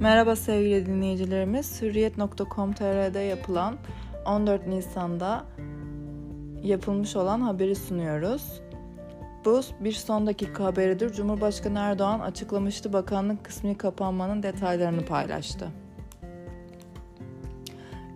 [0.00, 1.82] Merhaba sevgili dinleyicilerimiz.
[1.82, 3.76] Hürriyet.com.tr'de yapılan
[4.26, 5.44] 14 Nisan'da
[6.62, 8.60] yapılmış olan haberi sunuyoruz.
[9.44, 11.12] Bu bir son dakika haberidir.
[11.12, 15.68] Cumhurbaşkanı Erdoğan açıklamıştı bakanlık kısmi kapanmanın detaylarını paylaştı.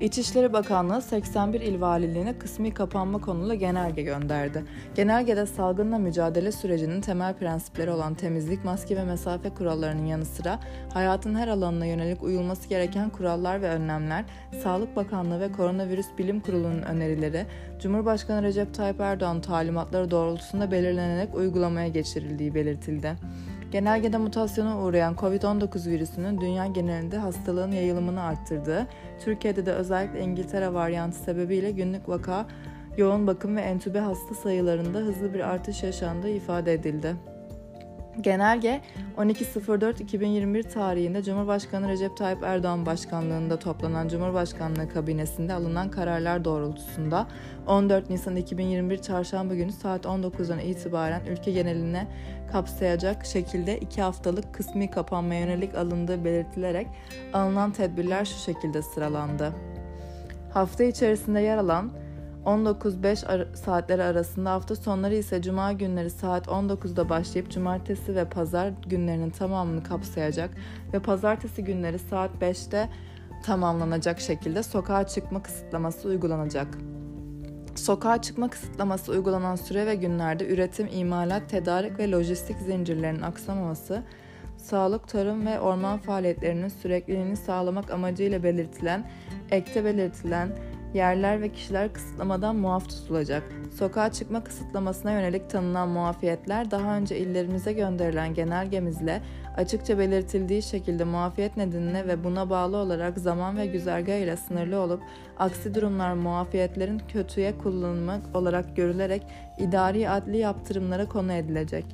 [0.05, 4.65] İçişleri Bakanlığı 81 il valiliğine kısmi kapanma konulu genelge gönderdi.
[4.95, 10.61] Genelgede salgınla mücadele sürecinin temel prensipleri olan temizlik, maske ve mesafe kurallarının yanı sıra
[10.93, 14.25] hayatın her alanına yönelik uyulması gereken kurallar ve önlemler,
[14.63, 17.47] Sağlık Bakanlığı ve Koronavirüs Bilim Kurulu'nun önerileri,
[17.81, 23.17] Cumhurbaşkanı Recep Tayyip Erdoğan talimatları doğrultusunda belirlenerek uygulamaya geçirildiği belirtildi.
[23.75, 28.87] Genelgede mutasyona uğrayan COVID-19 virüsünün dünya genelinde hastalığın yayılımını arttırdığı,
[29.25, 32.47] Türkiye'de de özellikle İngiltere varyantı sebebiyle günlük vaka,
[32.97, 37.17] yoğun bakım ve entübe hasta sayılarında hızlı bir artış yaşandığı ifade edildi.
[38.21, 38.81] Genelge
[39.17, 47.27] 12.04.2021 tarihinde Cumhurbaşkanı Recep Tayyip Erdoğan başkanlığında toplanan Cumhurbaşkanlığı kabinesinde alınan kararlar doğrultusunda
[47.67, 52.07] 14 Nisan 2021 çarşamba günü saat 19'dan itibaren ülke geneline
[52.53, 56.87] kapsayacak şekilde 2 haftalık kısmi kapanma yönelik alındığı belirtilerek
[57.33, 59.53] alınan tedbirler şu şekilde sıralandı.
[60.53, 62.04] Hafta içerisinde yer alan
[62.47, 69.31] 19-5 saatleri arasında hafta sonları ise cuma günleri saat 19'da başlayıp cumartesi ve pazar günlerinin
[69.31, 70.51] tamamını kapsayacak
[70.93, 72.89] ve pazartesi günleri saat 5'te
[73.45, 76.79] tamamlanacak şekilde sokağa çıkma kısıtlaması uygulanacak.
[77.75, 84.03] Sokağa çıkma kısıtlaması uygulanan süre ve günlerde üretim, imalat, tedarik ve lojistik zincirlerinin aksamaması,
[84.57, 89.11] sağlık, tarım ve orman faaliyetlerinin sürekliliğini sağlamak amacıyla belirtilen,
[89.51, 90.49] ekte belirtilen
[90.95, 93.43] yerler ve kişiler kısıtlamadan muaf tutulacak.
[93.79, 99.21] Sokağa çıkma kısıtlamasına yönelik tanınan muafiyetler daha önce illerimize gönderilen genelgemizle
[99.57, 105.03] açıkça belirtildiği şekilde muafiyet nedeniyle ve buna bağlı olarak zaman ve güzergah ile sınırlı olup
[105.39, 109.23] aksi durumlar muafiyetlerin kötüye kullanılmak olarak görülerek
[109.59, 111.85] idari adli yaptırımlara konu edilecek.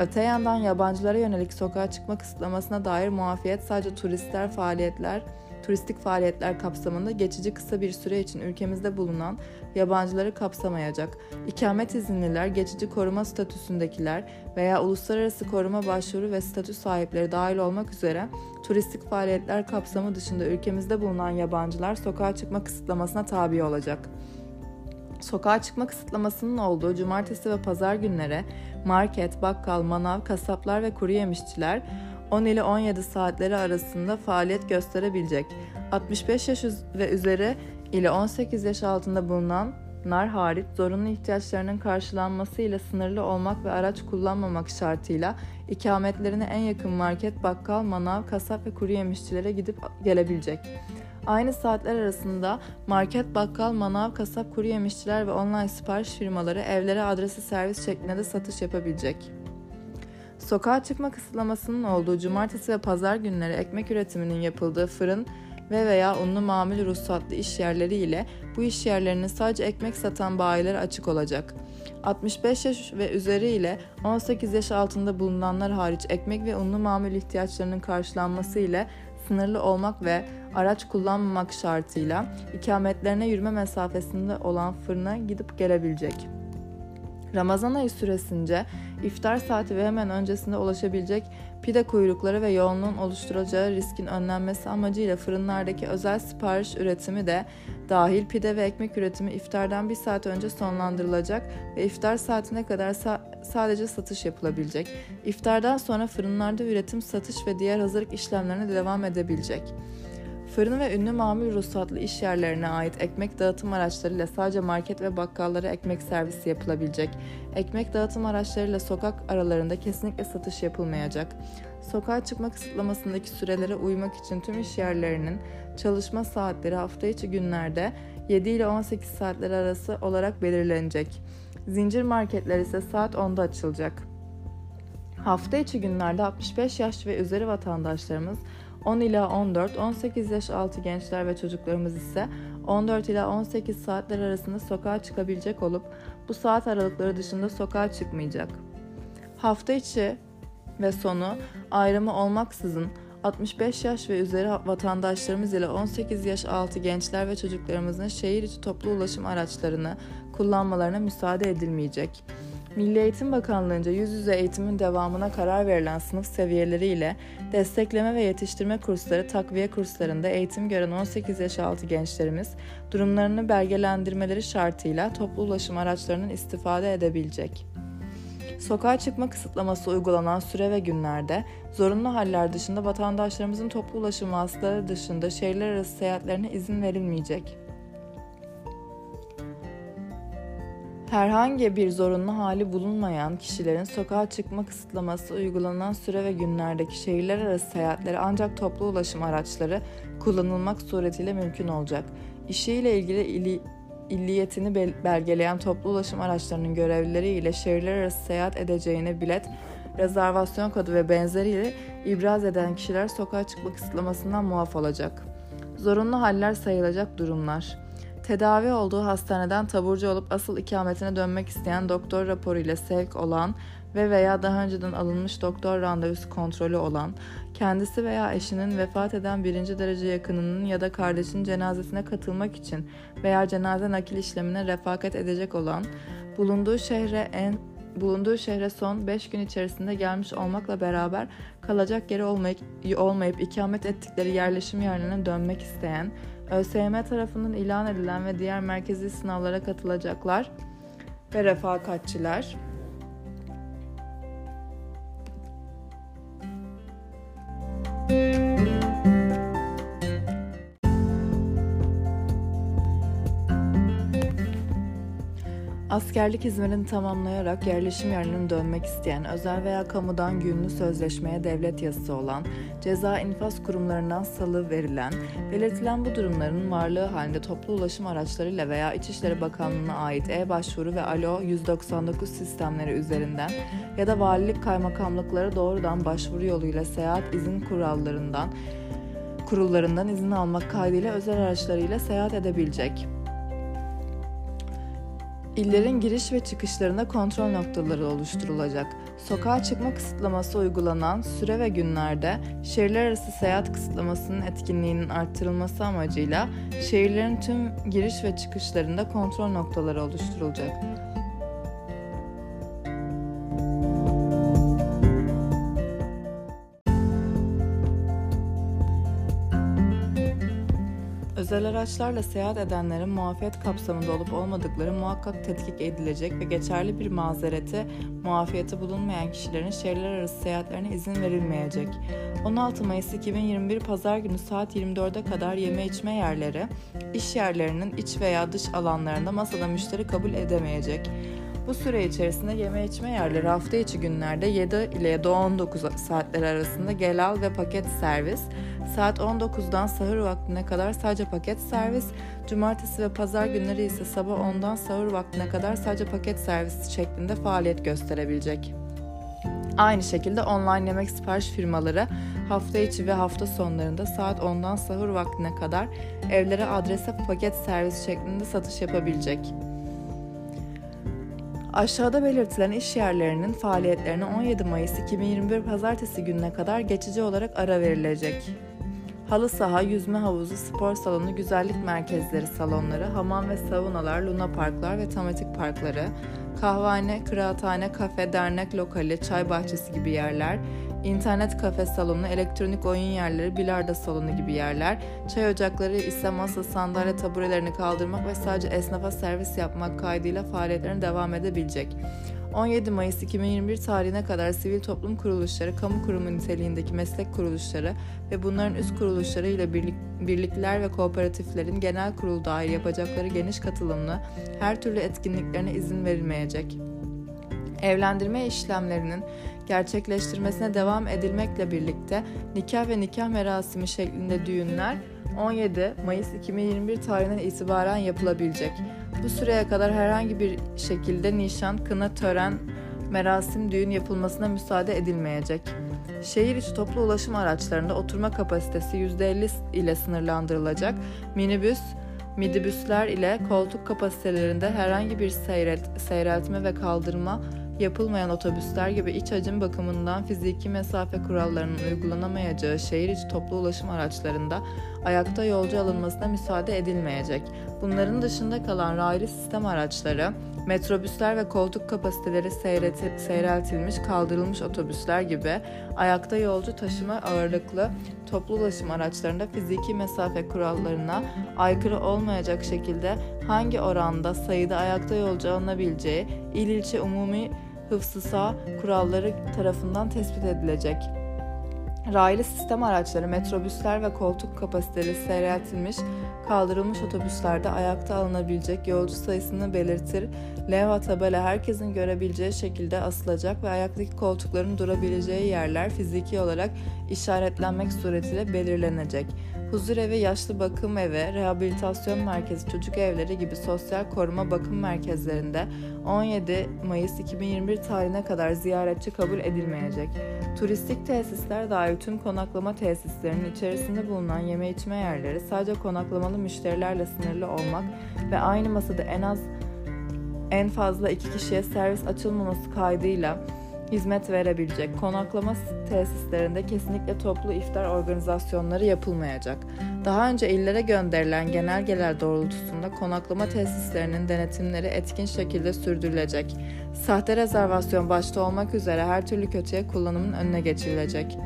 [0.00, 5.22] Öte yandan yabancılara yönelik sokağa çıkma kısıtlamasına dair muafiyet sadece turistler faaliyetler
[5.68, 9.38] turistik faaliyetler kapsamında geçici kısa bir süre için ülkemizde bulunan
[9.74, 11.18] yabancıları kapsamayacak.
[11.46, 14.24] İkamet izinliler, geçici koruma statüsündekiler
[14.56, 18.28] veya uluslararası koruma başvuru ve statü sahipleri dahil olmak üzere
[18.66, 23.98] turistik faaliyetler kapsamı dışında ülkemizde bulunan yabancılar sokağa çıkma kısıtlamasına tabi olacak.
[25.20, 28.44] Sokağa çıkma kısıtlamasının olduğu cumartesi ve pazar günleri
[28.86, 31.82] market, bakkal, manav, kasaplar ve kuru yemişçiler
[32.30, 35.46] 10 ile 17 saatleri arasında faaliyet gösterebilecek.
[35.92, 37.56] 65 yaş ve üzeri
[37.92, 44.68] ile 18 yaş altında bulunanlar hariç zorunlu ihtiyaçlarının karşılanması ile sınırlı olmak ve araç kullanmamak
[44.68, 45.34] şartıyla
[45.68, 50.58] ikametlerine en yakın market, bakkal, manav, kasap ve kuru yemişçilere gidip gelebilecek.
[51.26, 57.40] Aynı saatler arasında market, bakkal, manav, kasap, kuru yemişçiler ve online sipariş firmaları evlere adresi
[57.40, 59.16] servis şeklinde de satış yapabilecek.
[60.48, 65.26] Sokağa çıkma kısıtlamasının olduğu cumartesi ve pazar günleri ekmek üretiminin yapıldığı fırın
[65.70, 68.26] ve veya unlu mamul ruhsatlı iş yerleri ile
[68.56, 71.54] bu iş yerlerinin sadece ekmek satan bayiler açık olacak.
[72.04, 77.80] 65 yaş ve üzeri ile 18 yaş altında bulunanlar hariç ekmek ve unlu mamul ihtiyaçlarının
[77.80, 78.86] karşılanması ile
[79.28, 82.26] sınırlı olmak ve araç kullanmamak şartıyla
[82.58, 86.28] ikametlerine yürüme mesafesinde olan fırına gidip gelebilecek.
[87.34, 88.66] Ramazan ayı süresince
[89.04, 91.24] iftar saati ve hemen öncesinde ulaşabilecek
[91.62, 97.44] pide kuyrukları ve yoğunluğun oluşturacağı riskin önlenmesi amacıyla fırınlardaki özel sipariş üretimi de
[97.88, 101.42] dahil pide ve ekmek üretimi iftardan bir saat önce sonlandırılacak
[101.76, 104.88] ve iftar saatine kadar sa- sadece satış yapılabilecek.
[105.24, 109.62] İftardan sonra fırınlarda üretim, satış ve diğer hazırlık işlemlerine devam edebilecek.
[110.58, 115.68] Fırını ve ünlü mamul ruhsatlı iş yerlerine ait ekmek dağıtım araçlarıyla sadece market ve bakkallara
[115.68, 117.10] ekmek servisi yapılabilecek.
[117.54, 121.36] Ekmek dağıtım araçlarıyla sokak aralarında kesinlikle satış yapılmayacak.
[121.92, 125.38] Sokağa çıkma kısıtlamasındaki sürelere uymak için tüm iş yerlerinin
[125.76, 127.92] çalışma saatleri hafta içi günlerde
[128.28, 131.22] 7 ile 18 saatler arası olarak belirlenecek.
[131.68, 134.02] Zincir marketler ise saat 10'da açılacak.
[135.24, 138.38] Hafta içi günlerde 65 yaş ve üzeri vatandaşlarımız
[138.84, 142.28] 10 ila 14, 18 yaş altı gençler ve çocuklarımız ise
[142.66, 145.82] 14 ila 18 saatler arasında sokağa çıkabilecek olup
[146.28, 148.48] bu saat aralıkları dışında sokağa çıkmayacak.
[149.36, 150.16] Hafta içi
[150.80, 151.36] ve sonu
[151.70, 152.86] ayrımı olmaksızın
[153.24, 158.90] 65 yaş ve üzeri vatandaşlarımız ile 18 yaş altı gençler ve çocuklarımızın şehir içi toplu
[158.90, 159.96] ulaşım araçlarını
[160.32, 162.24] kullanmalarına müsaade edilmeyecek.
[162.76, 167.16] Milli Eğitim Bakanlığı'nca yüz yüze eğitimin devamına karar verilen sınıf seviyeleriyle
[167.52, 172.54] destekleme ve yetiştirme kursları takviye kurslarında eğitim gören 18 yaş altı gençlerimiz
[172.90, 177.66] durumlarını belgelendirmeleri şartıyla toplu ulaşım araçlarının istifade edebilecek.
[178.58, 185.30] Sokağa çıkma kısıtlaması uygulanan süre ve günlerde zorunlu haller dışında vatandaşlarımızın toplu ulaşım vasıtaları dışında
[185.30, 187.58] şehirler arası seyahatlerine izin verilmeyecek.
[191.10, 197.70] Herhangi bir zorunlu hali bulunmayan kişilerin sokağa çıkma kısıtlaması uygulanan süre ve günlerdeki şehirler arası
[197.70, 199.80] seyahatleri ancak toplu ulaşım araçları
[200.20, 202.04] kullanılmak suretiyle mümkün olacak.
[202.48, 203.60] İşiyle ilgili ili,
[204.10, 204.74] illiyetini
[205.04, 209.46] belgeleyen toplu ulaşım araçlarının görevlileri ile şehirler arası seyahat edeceğine bilet,
[209.98, 211.72] rezervasyon kodu ve benzeriyle
[212.04, 215.22] ibraz eden kişiler sokağa çıkma kısıtlamasından muaf olacak.
[215.76, 217.87] Zorunlu haller sayılacak durumlar.
[218.28, 223.54] Tedavi olduğu hastaneden taburcu olup asıl ikametine dönmek isteyen doktor raporu ile sevk olan
[223.94, 227.14] ve veya daha önceden alınmış doktor randevusu kontrolü olan,
[227.54, 232.90] kendisi veya eşinin vefat eden birinci derece yakınının ya da kardeşinin cenazesine katılmak için
[233.22, 235.84] veya cenaze nakil işlemine refakat edecek olan,
[236.38, 237.58] bulunduğu şehre en
[237.96, 241.28] bulunduğu şehre son 5 gün içerisinde gelmiş olmakla beraber
[241.60, 242.58] kalacak yeri olmayıp,
[242.96, 246.10] olmayıp ikamet ettikleri yerleşim yerlerine dönmek isteyen,
[246.50, 250.50] ÖSYM tarafından ilan edilen ve diğer merkezi sınavlara katılacaklar
[251.34, 252.56] ve refakatçiler,
[265.90, 272.44] Askerlik hizmetini tamamlayarak yerleşim yerlerine dönmek isteyen, özel veya kamudan günlü sözleşmeye devlet yazısı olan,
[272.80, 275.12] ceza infaz kurumlarından salı verilen,
[275.52, 281.40] belirtilen bu durumların varlığı halinde toplu ulaşım araçlarıyla veya İçişleri Bakanlığı'na ait e-başvuru ve alo
[281.40, 283.50] 199 sistemleri üzerinden
[283.98, 288.48] ya da valilik kaymakamlıkları doğrudan başvuru yoluyla seyahat izin kurallarından
[289.46, 293.08] kurullarından izin almak kaydıyla özel araçlarıyla seyahat edebilecek.
[295.56, 298.86] İllerin giriş ve çıkışlarında kontrol noktaları oluşturulacak.
[299.28, 306.48] Sokağa çıkma kısıtlaması uygulanan süre ve günlerde şehirler arası seyahat kısıtlamasının etkinliğinin arttırılması amacıyla
[306.90, 310.72] şehirlerin tüm giriş ve çıkışlarında kontrol noktaları oluşturulacak.
[321.58, 327.86] Özel araçlarla seyahat edenlerin muafiyet kapsamında olup olmadıkları muhakkak tetkik edilecek ve geçerli bir mazereti,
[328.22, 331.88] muafiyeti bulunmayan kişilerin şehirler arası seyahatlerine izin verilmeyecek.
[332.44, 336.66] 16 Mayıs 2021 Pazar günü saat 24'e kadar yeme içme yerleri,
[337.14, 341.10] iş yerlerinin iç veya dış alanlarında masada müşteri kabul edemeyecek.
[341.68, 347.40] Bu süre içerisinde yeme içme yerleri hafta içi günlerde 7 ile 19 saatler arasında gelal
[347.40, 348.40] ve paket servis,
[348.98, 352.04] saat 19'dan sahur vaktine kadar sadece paket servis,
[352.46, 357.84] cumartesi ve pazar günleri ise sabah 10'dan sahur vaktine kadar sadece paket servis şeklinde faaliyet
[357.84, 358.74] gösterebilecek.
[359.76, 362.06] Aynı şekilde online yemek sipariş firmaları
[362.48, 365.88] hafta içi ve hafta sonlarında saat 10'dan sahur vaktine kadar
[366.32, 369.38] evlere adrese paket servis şeklinde satış yapabilecek.
[371.72, 378.67] Aşağıda belirtilen iş yerlerinin faaliyetlerine 17 Mayıs 2021 Pazartesi gününe kadar geçici olarak ara verilecek.
[379.30, 385.08] Halı saha, yüzme havuzu, spor salonu, güzellik merkezleri salonları, hamam ve saunalar, luna parklar ve
[385.08, 386.04] tematik parkları,
[386.60, 390.58] kahvehane, kıraathane, kafe, dernek lokali, çay bahçesi gibi yerler,
[391.04, 394.98] internet kafe salonu, elektronik oyun yerleri, bilardo salonu gibi yerler,
[395.34, 401.34] çay ocakları ise masa, sandalye, taburelerini kaldırmak ve sadece esnafa servis yapmak kaydıyla faaliyetlerine devam
[401.34, 401.96] edebilecek.
[402.58, 407.92] 17 Mayıs 2021 tarihine kadar sivil toplum kuruluşları, kamu kurumu niteliğindeki meslek kuruluşları
[408.30, 414.20] ve bunların üst kuruluşları ile birlik, birlikler ve kooperatiflerin genel kurul dahil yapacakları geniş katılımlı
[414.60, 416.78] her türlü etkinliklerine izin verilmeyecek.
[417.82, 419.24] Evlendirme işlemlerinin
[419.66, 422.24] gerçekleştirmesine devam edilmekle birlikte
[422.54, 424.96] nikah ve nikah merasimi şeklinde düğünler
[425.40, 428.72] 17 Mayıs 2021 tarihinden itibaren yapılabilecek.
[429.22, 432.58] Bu süreye kadar herhangi bir şekilde nişan, kına, tören,
[433.10, 435.60] merasim, düğün yapılmasına müsaade edilmeyecek.
[436.22, 440.94] Şehir içi toplu ulaşım araçlarında oturma kapasitesi %50 ile sınırlandırılacak.
[441.34, 441.80] Minibüs,
[442.36, 447.40] midibüsler ile koltuk kapasitelerinde herhangi bir seyret, seyreltme ve kaldırma
[447.80, 454.62] yapılmayan otobüsler gibi iç hacim bakımından fiziki mesafe kurallarının uygulanamayacağı şehir içi toplu ulaşım araçlarında
[455.04, 457.42] ayakta yolcu alınmasına müsaade edilmeyecek.
[457.82, 460.32] Bunların dışında kalan raylı sistem araçları,
[460.66, 462.50] metrobüsler ve koltuk kapasiteleri
[463.18, 465.60] seyreltilmiş kaldırılmış otobüsler gibi
[465.96, 467.90] ayakta yolcu taşıma ağırlıklı
[468.30, 471.22] toplu ulaşım araçlarında fiziki mesafe kurallarına
[471.56, 473.14] aykırı olmayacak şekilde
[473.46, 477.50] hangi oranda sayıda ayakta yolcu alınabileceği il ilçe umumi
[477.88, 480.96] hıfzı sağ kuralları tarafından tespit edilecek.
[482.12, 485.96] Raylı sistem araçları, metrobüsler ve koltuk kapasiteli seyreltilmiş,
[486.48, 490.28] kaldırılmış otobüslerde ayakta alınabilecek yolcu sayısını belirtir.
[490.70, 496.70] Levha tabela herkesin görebileceği şekilde asılacak ve ayaktaki koltukların durabileceği yerler fiziki olarak
[497.10, 499.26] işaretlenmek suretiyle belirlenecek.
[499.70, 505.66] Huzur evi, yaşlı bakım evi, rehabilitasyon merkezi, çocuk evleri gibi sosyal koruma bakım merkezlerinde
[506.06, 510.08] 17 Mayıs 2021 tarihine kadar ziyaretçi kabul edilmeyecek.
[510.58, 517.46] Turistik tesisler dahil tüm konaklama tesislerinin içerisinde bulunan yeme içme yerleri sadece konaklamalı müşterilerle sınırlı
[517.46, 517.84] olmak
[518.30, 519.38] ve aynı masada en az
[520.50, 523.38] en fazla iki kişiye servis açılmaması kaydıyla
[523.92, 525.54] hizmet verebilecek konaklama
[525.88, 529.58] tesislerinde kesinlikle toplu iftar organizasyonları yapılmayacak.
[530.04, 536.56] Daha önce illere gönderilen genelgeler doğrultusunda konaklama tesislerinin denetimleri etkin şekilde sürdürülecek.
[536.94, 541.38] Sahte rezervasyon başta olmak üzere her türlü kötüye kullanımın önüne geçirilecek.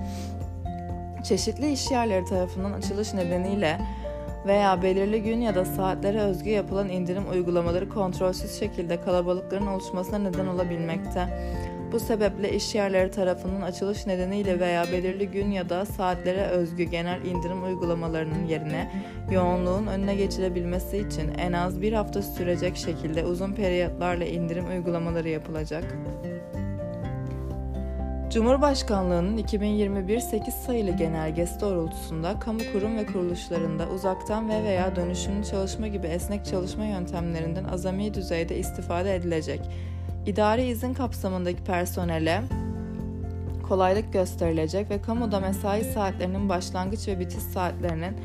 [1.24, 3.78] Çeşitli iş yerleri tarafından açılış nedeniyle
[4.46, 10.46] veya belirli gün ya da saatlere özgü yapılan indirim uygulamaları kontrolsüz şekilde kalabalıkların oluşmasına neden
[10.46, 11.28] olabilmekte.
[11.92, 17.24] Bu sebeple iş yerleri tarafından açılış nedeniyle veya belirli gün ya da saatlere özgü genel
[17.24, 18.90] indirim uygulamalarının yerine
[19.30, 25.84] yoğunluğun önüne geçilebilmesi için en az bir hafta sürecek şekilde uzun periyotlarla indirim uygulamaları yapılacak.
[28.30, 35.88] Cumhurbaşkanlığının 2021 8 sayılı genelgesi doğrultusunda kamu kurum ve kuruluşlarında uzaktan ve veya dönüşümlü çalışma
[35.88, 39.60] gibi esnek çalışma yöntemlerinden azami düzeyde istifade edilecek
[40.26, 42.42] İdari izin kapsamındaki personele
[43.68, 48.16] kolaylık gösterilecek ve kamuda mesai saatlerinin başlangıç ve bitiş saatlerinin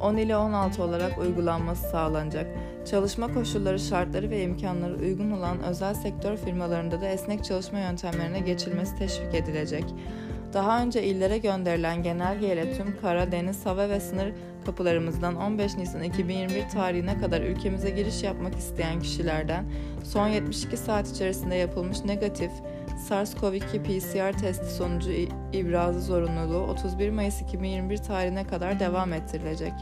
[0.00, 2.46] 10 ile 16 olarak uygulanması sağlanacak.
[2.90, 8.98] Çalışma koşulları, şartları ve imkanları uygun olan özel sektör firmalarında da esnek çalışma yöntemlerine geçilmesi
[8.98, 9.84] teşvik edilecek.
[10.56, 14.32] Daha önce illere gönderilen genelgeyle tüm kara, deniz, hava ve sınır
[14.66, 19.64] kapılarımızdan 15 Nisan 2021 tarihine kadar ülkemize giriş yapmak isteyen kişilerden
[20.04, 22.50] son 72 saat içerisinde yapılmış negatif
[23.08, 25.10] SARS-CoV-2 PCR testi sonucu
[25.52, 29.72] ibrazı zorunluluğu 31 Mayıs 2021 tarihine kadar devam ettirilecek.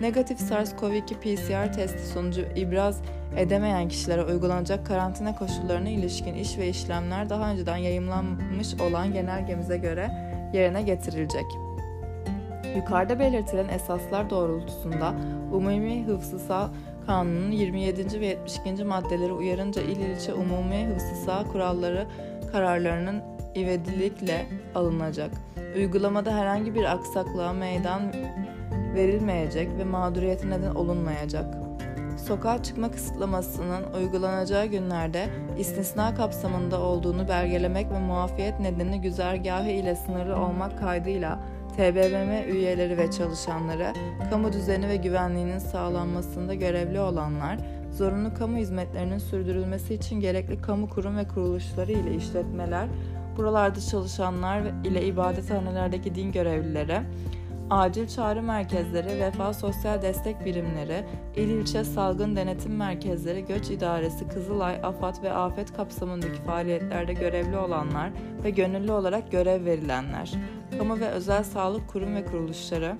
[0.00, 3.00] Negatif SARS-CoV-2 PCR testi sonucu ibraz
[3.36, 10.10] edemeyen kişilere uygulanacak karantina koşullarına ilişkin iş ve işlemler daha önceden yayımlanmış olan genelgemize göre
[10.52, 11.44] yerine getirilecek.
[12.76, 15.14] Yukarıda belirtilen esaslar doğrultusunda
[15.52, 16.70] Umumi Hıfzı Sağ
[17.06, 18.20] Kanunu'nun 27.
[18.20, 18.84] ve 72.
[18.84, 22.06] maddeleri uyarınca il ilçe umumi hıfzı sağ kuralları
[22.52, 23.22] kararlarının
[23.56, 25.30] ivedilikle alınacak.
[25.76, 28.02] Uygulamada herhangi bir aksaklığa meydan
[28.94, 31.54] verilmeyecek ve mağduriyete neden olunmayacak.
[32.26, 40.36] Sokağa çıkma kısıtlamasının uygulanacağı günlerde istisna kapsamında olduğunu belgelemek ve muafiyet nedeni güzergahı ile sınırlı
[40.36, 41.38] olmak kaydıyla
[41.76, 43.92] TBMM üyeleri ve çalışanları,
[44.30, 47.58] kamu düzeni ve güvenliğinin sağlanmasında görevli olanlar,
[47.90, 52.88] zorunlu kamu hizmetlerinin sürdürülmesi için gerekli kamu kurum ve kuruluşları ile işletmeler,
[53.36, 57.00] buralarda çalışanlar ile ibadethanelerdeki din görevlileri,
[57.70, 61.04] acil çağrı merkezleri, vefa sosyal destek birimleri,
[61.36, 68.10] il ilçe salgın denetim merkezleri, göç idaresi, Kızılay, AFAD ve afet kapsamındaki faaliyetlerde görevli olanlar
[68.44, 70.32] ve gönüllü olarak görev verilenler,
[70.78, 72.96] kamu ve özel sağlık kurum ve kuruluşları,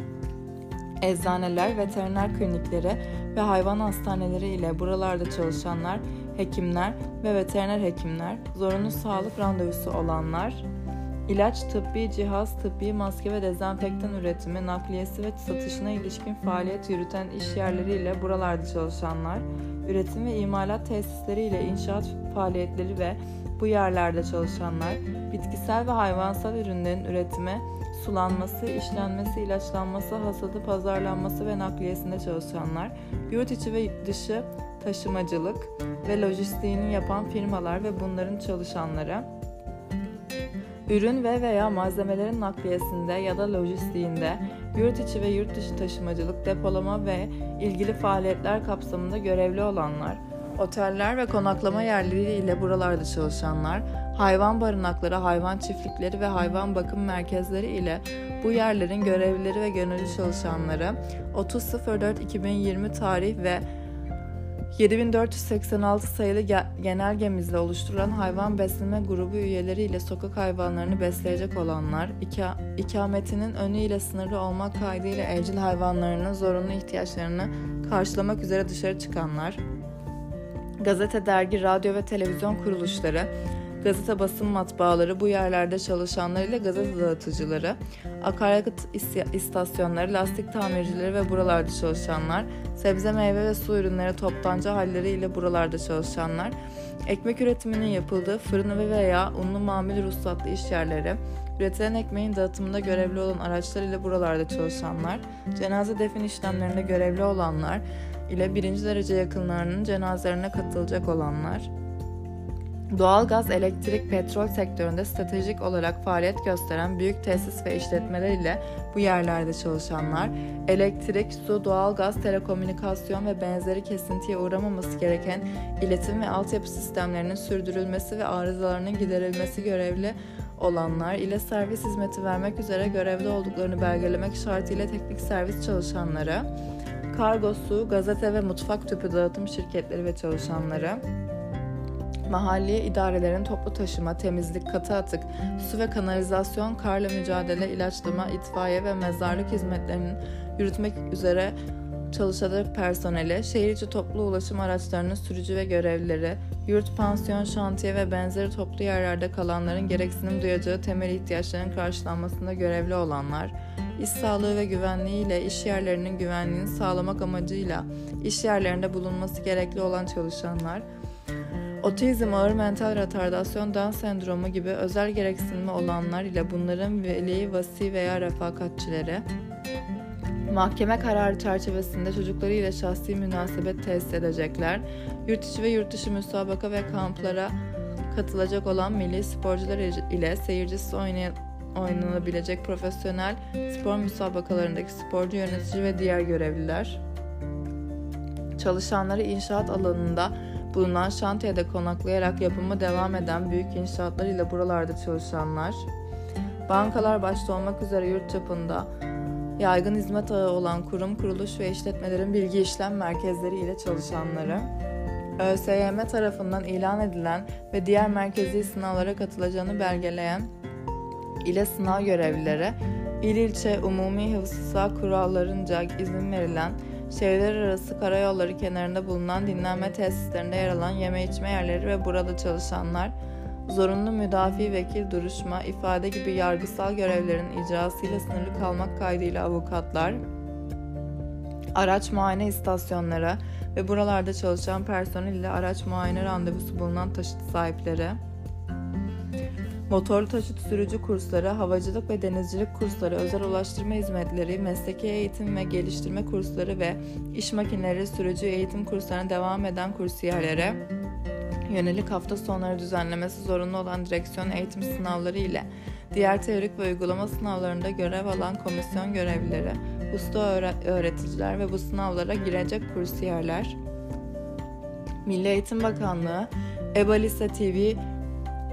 [1.02, 3.02] eczaneler, veteriner klinikleri
[3.36, 6.00] ve hayvan hastaneleri ile buralarda çalışanlar,
[6.36, 6.92] hekimler
[7.24, 10.54] ve veteriner hekimler, zorunlu sağlık randevusu olanlar,
[11.28, 17.56] İlaç, tıbbi cihaz, tıbbi maske ve dezenfektan üretimi, nakliyesi ve satışına ilişkin faaliyet yürüten iş
[17.56, 19.38] yerleriyle buralarda çalışanlar,
[19.88, 23.16] üretim ve imalat tesisleri ile inşaat faaliyetleri ve
[23.60, 24.94] bu yerlerde çalışanlar,
[25.32, 27.60] bitkisel ve hayvansal ürünlerin üretimi,
[28.04, 32.92] sulanması, işlenmesi, ilaçlanması, hasadı, pazarlanması ve nakliyesinde çalışanlar,
[33.30, 34.42] yurt içi ve dışı
[34.84, 35.56] taşımacılık
[36.08, 39.24] ve lojistiğini yapan firmalar ve bunların çalışanları,
[40.90, 44.38] ürün ve veya malzemelerin nakliyesinde ya da lojistiğinde,
[44.76, 47.28] yurt içi ve yurt dışı taşımacılık, depolama ve
[47.60, 50.18] ilgili faaliyetler kapsamında görevli olanlar,
[50.58, 53.82] oteller ve konaklama yerleri ile buralarda çalışanlar,
[54.16, 58.00] hayvan barınakları, hayvan çiftlikleri ve hayvan bakım merkezleri ile
[58.44, 60.92] bu yerlerin görevlileri ve gönüllü çalışanları
[61.34, 63.60] 30.04.2020 tarih ve
[64.78, 66.40] 7486 sayılı
[66.82, 74.80] genelgemizle oluşturulan hayvan besleme grubu üyeleriyle sokak hayvanlarını besleyecek olanlar, ika, ikametinin önüyle sınırlı olmak
[74.80, 77.48] kaydıyla evcil hayvanlarının zorunlu ihtiyaçlarını
[77.90, 79.56] karşılamak üzere dışarı çıkanlar,
[80.80, 83.28] gazete, dergi, radyo ve televizyon kuruluşları,
[83.84, 87.76] gazete basın matbaaları, bu yerlerde çalışanlar ile gazete dağıtıcıları,
[88.24, 88.80] akaryakıt
[89.32, 92.44] istasyonları, lastik tamircileri ve buralarda çalışanlar,
[92.76, 96.50] sebze meyve ve su ürünleri toptancı halleriyle buralarda çalışanlar,
[97.08, 101.14] ekmek üretiminin yapıldığı fırını ve veya unlu mamul ruhsatlı iş yerleri,
[101.60, 105.20] üretilen ekmeğin dağıtımında görevli olan araçlar ile buralarda çalışanlar,
[105.58, 107.80] cenaze defin işlemlerinde görevli olanlar
[108.30, 111.70] ile birinci derece yakınlarının cenazelerine katılacak olanlar,
[112.98, 118.62] Doğalgaz, elektrik, petrol sektöründe stratejik olarak faaliyet gösteren büyük tesis ve işletmeler ile
[118.94, 120.30] bu yerlerde çalışanlar,
[120.68, 125.40] elektrik, su, doğalgaz, telekomünikasyon ve benzeri kesintiye uğramaması gereken
[125.82, 130.14] iletim ve altyapı sistemlerinin sürdürülmesi ve arızalarının giderilmesi görevli
[130.60, 136.42] olanlar ile servis hizmeti vermek üzere görevde olduklarını belgelemek şartıyla teknik servis çalışanları,
[137.16, 140.98] kargosu, gazete ve mutfak tüpü dağıtım şirketleri ve çalışanları,
[142.30, 145.22] mahalli idarelerin toplu taşıma, temizlik, katı atık,
[145.70, 150.16] su ve kanalizasyon, karla mücadele, ilaçlama, itfaiye ve mezarlık hizmetlerinin
[150.58, 151.52] yürütmek üzere
[152.12, 156.36] çalışacak personeli, şehir içi toplu ulaşım araçlarının sürücü ve görevlileri,
[156.66, 163.52] yurt, pansiyon, şantiye ve benzeri toplu yerlerde kalanların gereksinim duyacağı temel ihtiyaçların karşılanmasında görevli olanlar,
[164.02, 167.84] iş sağlığı ve güvenliği ile iş yerlerinin güvenliğini sağlamak amacıyla
[168.24, 170.82] iş yerlerinde bulunması gerekli olan çalışanlar,
[171.82, 178.20] Otizm, ağır mental retardasyon, Down sendromu gibi özel gereksinimi olanlar ile bunların veli, vasi veya
[178.20, 179.20] refakatçileri,
[180.52, 184.80] mahkeme kararı çerçevesinde çocukları ile şahsi münasebet tesis edecekler,
[185.28, 187.50] yurt içi ve yurt dışı müsabaka ve kamplara
[188.16, 189.78] katılacak olan milli sporcular
[190.10, 191.34] ile seyircisiz oynayan
[191.76, 193.36] oynanabilecek profesyonel
[193.80, 197.00] spor müsabakalarındaki sporcu yönetici ve diğer görevliler,
[198.58, 200.32] çalışanları inşaat alanında
[200.74, 205.74] bulunan şantiyede konaklayarak yapıma devam eden büyük inşaatlar ile buralarda çalışanlar,
[206.68, 208.86] bankalar başta olmak üzere yurt çapında
[209.58, 214.60] yaygın hizmet ağı olan kurum, kuruluş ve işletmelerin bilgi işlem merkezleri ile çalışanları,
[215.52, 220.42] ÖSYM tarafından ilan edilen ve diğer merkezi sınavlara katılacağını belgeleyen
[221.46, 222.72] ile sınav görevlileri,
[223.22, 226.72] il ilçe umumi hıfzı kurallarınca izin verilen
[227.18, 233.10] şehirler arası karayolları kenarında bulunan dinlenme tesislerinde yer alan yeme içme yerleri ve burada çalışanlar,
[233.68, 240.14] zorunlu müdafi vekil duruşma, ifade gibi yargısal görevlerin icrasıyla sınırlı kalmak kaydıyla avukatlar,
[241.74, 243.32] araç muayene istasyonları
[243.76, 248.08] ve buralarda çalışan personel ile araç muayene randevusu bulunan taşıt sahipleri,
[249.92, 256.24] motorlu taşıt sürücü kursları, havacılık ve denizcilik kursları, özel ulaştırma hizmetleri, mesleki eğitim ve geliştirme
[256.24, 256.96] kursları ve
[257.34, 260.74] iş makineleri sürücü eğitim kurslarına devam eden kursiyerlere
[261.70, 265.64] yönelik hafta sonları düzenlemesi zorunlu olan direksiyon eğitim sınavları ile
[266.14, 269.72] diğer teorik ve uygulama sınavlarında görev alan komisyon görevlileri,
[270.14, 270.40] usta
[270.84, 273.76] öğreticiler ve bu sınavlara girecek kursiyerler,
[275.26, 276.48] Milli Eğitim Bakanlığı,
[276.96, 277.96] EBA TV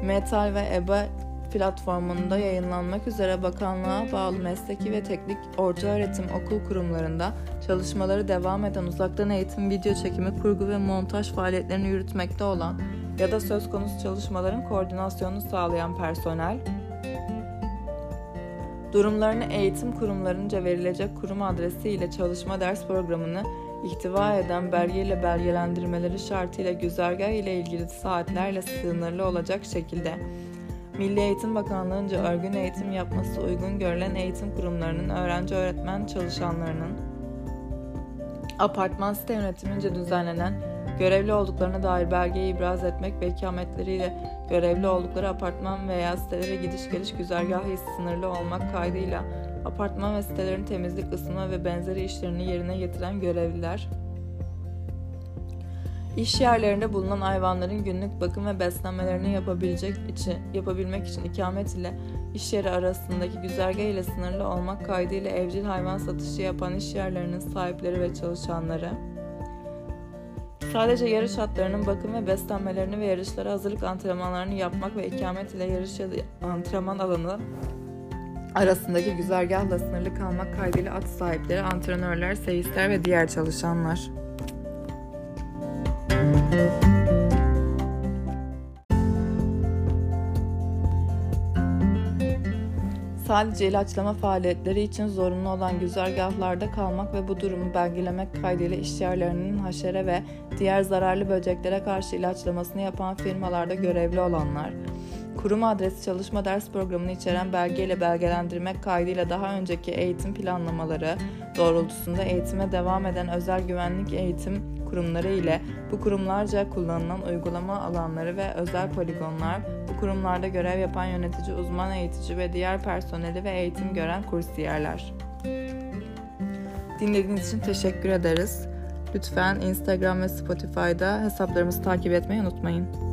[0.04, 1.06] Metal ve EBA
[1.54, 7.34] platformunda yayınlanmak üzere bakanlığa bağlı mesleki ve teknik ortaöğretim okul kurumlarında
[7.68, 12.82] çalışmaları devam eden uzaktan eğitim, video çekimi, kurgu ve montaj faaliyetlerini yürütmekte olan
[13.20, 16.58] ya da söz konusu çalışmaların koordinasyonunu sağlayan personel,
[18.94, 23.44] durumlarını eğitim kurumlarınca verilecek kurum adresi ile çalışma ders programını
[23.84, 30.13] ihtiva eden belgeyle belgelendirmeleri şartıyla güzergah ile ilgili saatlerle sınırlı olacak şekilde
[30.98, 36.92] Milli Eğitim Bakanlığı'nca örgün eğitim yapması uygun görülen eğitim kurumlarının öğrenci öğretmen çalışanlarının
[38.60, 40.54] apartman site yönetimince düzenlenen
[41.00, 44.13] görevli olduklarına dair belgeyi ibraz etmek ve ikametleriyle
[44.50, 49.24] görevli oldukları apartman veya sitelere gidiş geliş güzergahı sınırlı olmak kaydıyla
[49.65, 53.89] apartman ve sitelerin temizlik, ısınma ve benzeri işlerini yerine getiren görevliler,
[56.17, 61.93] iş yerlerinde bulunan hayvanların günlük bakım ve beslenmelerini yapabilecek için, yapabilmek için ikamet ile
[62.34, 68.02] iş yeri arasındaki güzergah ile sınırlı olmak kaydıyla evcil hayvan satışı yapan iş yerlerinin sahipleri
[68.02, 68.89] ve çalışanları,
[70.74, 76.00] Sadece yarış atlarının bakım ve beslenmelerini ve yarışlara hazırlık antrenmanlarını yapmak ve ikamet ile yarış
[76.00, 76.15] ya da
[76.48, 77.39] antrenman alanı
[78.60, 84.00] arasındaki güzergahla sınırlı kalmak kaydıyla at sahipleri, antrenörler, seyisler ve diğer çalışanlar.
[93.28, 100.06] Sadece ilaçlama faaliyetleri için zorunlu olan güzergahlarda kalmak ve bu durumu belgelemek kaydıyla işyerlerinin haşere
[100.06, 100.24] ve
[100.60, 104.69] diğer zararlı böceklere karşı ilaçlamasını yapan firmalarda görevli olanlar,
[105.41, 111.17] kurum adresi çalışma ders programını içeren belgeyle belgelendirmek kaydıyla daha önceki eğitim planlamaları
[111.58, 118.54] doğrultusunda eğitime devam eden özel güvenlik eğitim kurumları ile bu kurumlarca kullanılan uygulama alanları ve
[118.54, 119.60] özel poligonlar,
[119.93, 125.13] bu kurumlarda görev yapan yönetici, uzman eğitici ve diğer personeli ve eğitim gören kursiyerler.
[126.99, 128.67] Dinlediğiniz için teşekkür ederiz.
[129.15, 133.09] Lütfen Instagram ve Spotify'da hesaplarımızı takip etmeyi unutmayın.